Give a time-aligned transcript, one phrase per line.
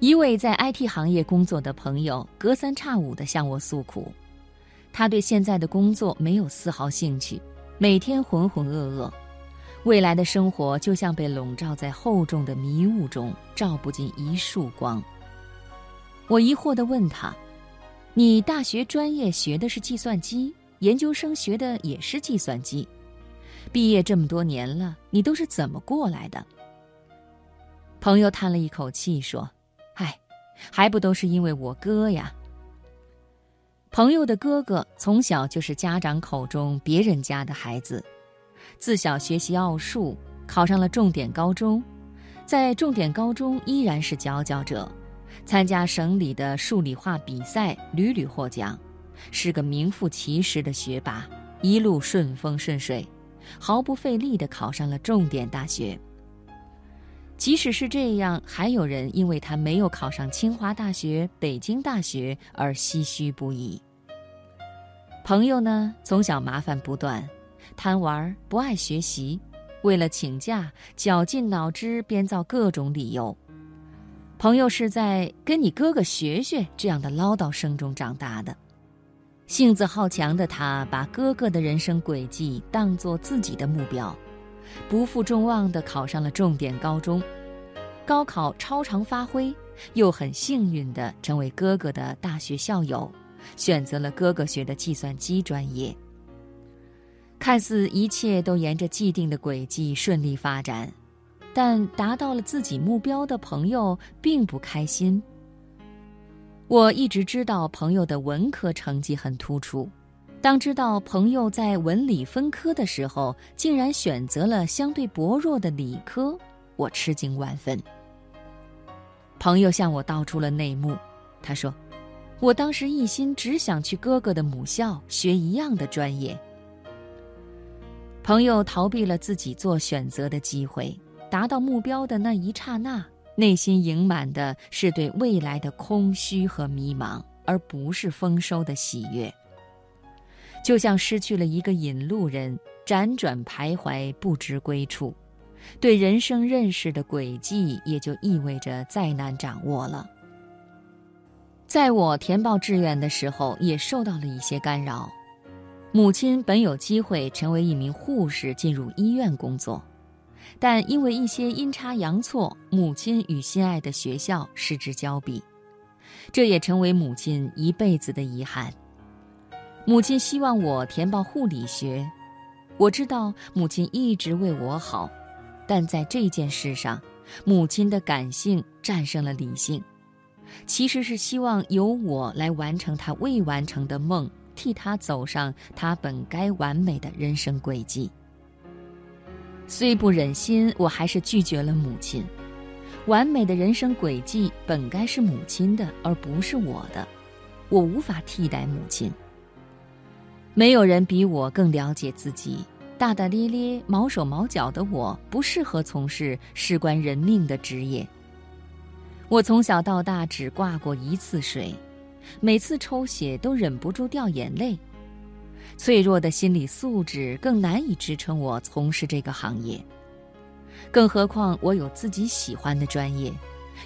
[0.00, 4.10] 一位在 IT 行业工作的朋友隔三差五地向我诉苦，
[4.94, 7.38] 他对现在的工作没有丝毫兴趣，
[7.76, 9.12] 每天浑浑噩噩，
[9.84, 15.02] 未来的生活就像被笼罩在厚重的迷雾中，照不进一束光。
[16.28, 17.36] 我疑惑地问他
[18.14, 22.88] ：“你大学专业学的是计算机，研究生学的也是计算机，
[23.70, 26.42] 毕业这么多年了，你都是怎么过来的？”
[28.00, 29.46] 朋友叹了一口气说。
[30.72, 32.32] 还不都是因为我哥呀。
[33.90, 38.04] 朋友的哥哥从小就是家长口中别人家的孩子，
[38.78, 41.82] 自小学习奥数，考上了重点高中，
[42.46, 44.90] 在重点高中依然是佼佼者，
[45.44, 48.78] 参加省里的数理化比赛屡屡获奖，
[49.32, 51.28] 是个名副其实的学霸，
[51.60, 53.04] 一路顺风顺水，
[53.58, 55.98] 毫不费力地考上了重点大学。
[57.40, 63.80] 即使是这样，还有人因为他没有考上清华大学、北京大学而唏嘘不已。
[65.24, 67.26] 朋友呢，从小麻烦不断，
[67.74, 69.40] 贪玩不爱学习，
[69.82, 73.34] 为了请假，绞尽脑汁编造各种理由。
[74.36, 78.54] 朋友是在跟你哥哥学学这样的唠叨声中长大的，
[79.46, 84.14] 性子好强的他，把哥哥的人生轨迹当作自己的目标。
[84.88, 87.22] 不负众望地考上了重点高中，
[88.04, 89.54] 高考超常发挥，
[89.94, 93.10] 又很幸运地成为哥哥的大学校友，
[93.56, 95.94] 选择了哥哥学的计算机专业。
[97.38, 100.92] 看似一切都沿着既定的轨迹顺利发展，
[101.54, 105.22] 但达到了自己目标的朋友并不开心。
[106.68, 109.88] 我一直知道朋友的文科成绩很突出。
[110.42, 116.36] 当知道朋友在文理分科的时候，竟然选择了相对薄弱的理科，
[116.76, 117.78] 我吃惊万分。
[119.38, 120.96] 朋友向我道出了内幕，
[121.42, 121.74] 他说
[122.40, 126.38] ：“我当时一心只想去哥哥的母校学一样的专业。”
[128.24, 130.98] 朋友逃避了自己做选择的机会，
[131.30, 133.04] 达到目标的那一刹那，
[133.34, 139.30] 内心盈满的是对未来的空虚和迷茫，而不是丰收的喜悦。
[140.64, 145.14] 就像失去了一个引路人，辗转徘徊不知归处，
[145.80, 150.08] 对人生认识的轨迹也就意味着再难掌握了。
[151.66, 155.10] 在我填报志愿的时候，也受到了一些干扰。
[155.92, 159.82] 母亲本有机会成为一名护士，进入医院工作，
[160.58, 165.42] 但因为一些阴差阳错，母亲与心爱的学校失之交臂，
[166.32, 168.72] 这也成为母亲一辈子的遗憾。
[169.86, 172.08] 母亲希望我填报护理学，
[172.76, 175.10] 我知道母亲一直为我好，
[175.66, 177.00] 但在这件事上，
[177.44, 179.82] 母亲的感性战胜了理性，
[180.66, 188.10] 其实是希望由我来完成她未完成的梦，替她走上她本该完美的人生轨迹。
[189.66, 192.24] 虽不忍心，我还是拒绝了母亲。
[193.06, 197.06] 完美的人生轨迹本该是母亲的，而不是我的，
[197.70, 199.10] 我无法替代母亲。
[200.60, 202.62] 没有人比我更了解自己。
[202.98, 208.06] 大大咧咧、毛手毛脚的我，不适合从事事关人命的职业。
[209.30, 211.74] 我从小到大只挂过一次水，
[212.40, 214.78] 每次抽血都忍不住掉眼泪。
[215.78, 219.82] 脆弱的心理素质更难以支撑我从事这个行业。
[220.90, 223.32] 更何况我有自己喜欢的专业，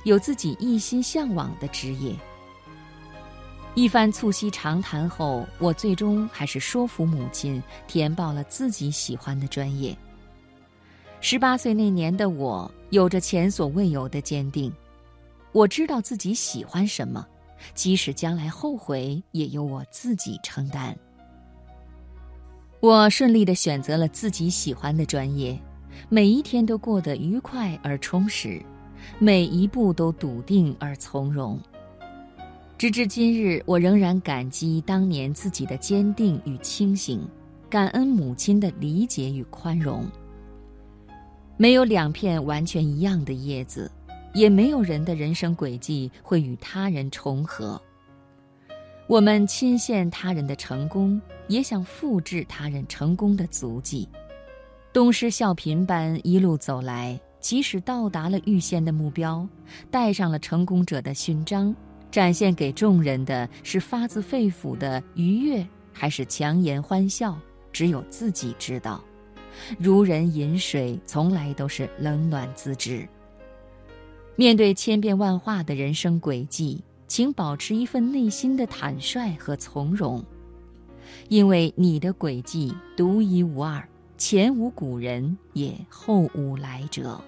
[0.03, 2.13] 有自己一心向往的职业。
[3.75, 9.97] 一番促膝长谈后，我最终还是说服母亲填报了自己喜欢的专业。
[11.21, 14.73] 十八岁那年的我，有着前所未有的坚定。
[15.51, 17.27] 我知道自己喜欢什么，
[17.75, 20.97] 即使将来后悔，也由我自己承担。
[22.79, 25.59] 我顺利地选择了自己喜欢的专业，
[26.09, 28.63] 每一天都过得愉快而充实，
[29.19, 31.59] 每一步都笃定而从容。
[32.77, 37.27] 直至今日，我仍然感激当年自己的坚定与清醒，
[37.71, 40.05] 感恩母亲的理解与宽容。
[41.57, 43.91] 没有两片完全一样的叶子，
[44.35, 47.81] 也没有人的人生轨迹会与他人重合。
[49.07, 54.09] 我们亲羡他人的成功，也想复制他人成功的足迹，
[54.93, 57.19] 东施效颦般一路走来。
[57.39, 59.47] 即使到达了预先的目标，
[59.91, 61.77] 带上了成功者的勋章。
[62.15, 67.37] 展现给众人的是发自肺腑的愉悦，还是强颜欢笑？
[67.73, 69.03] 只有自己知道。
[69.81, 73.05] 如人饮水，从来都是冷暖自知。
[74.37, 80.25] 面对千变万化的人生轨迹，请保持一份内心的坦率和从容，
[81.29, 83.85] 因为你的轨迹独一无二，
[84.17, 87.21] 前无古人，也后无来者。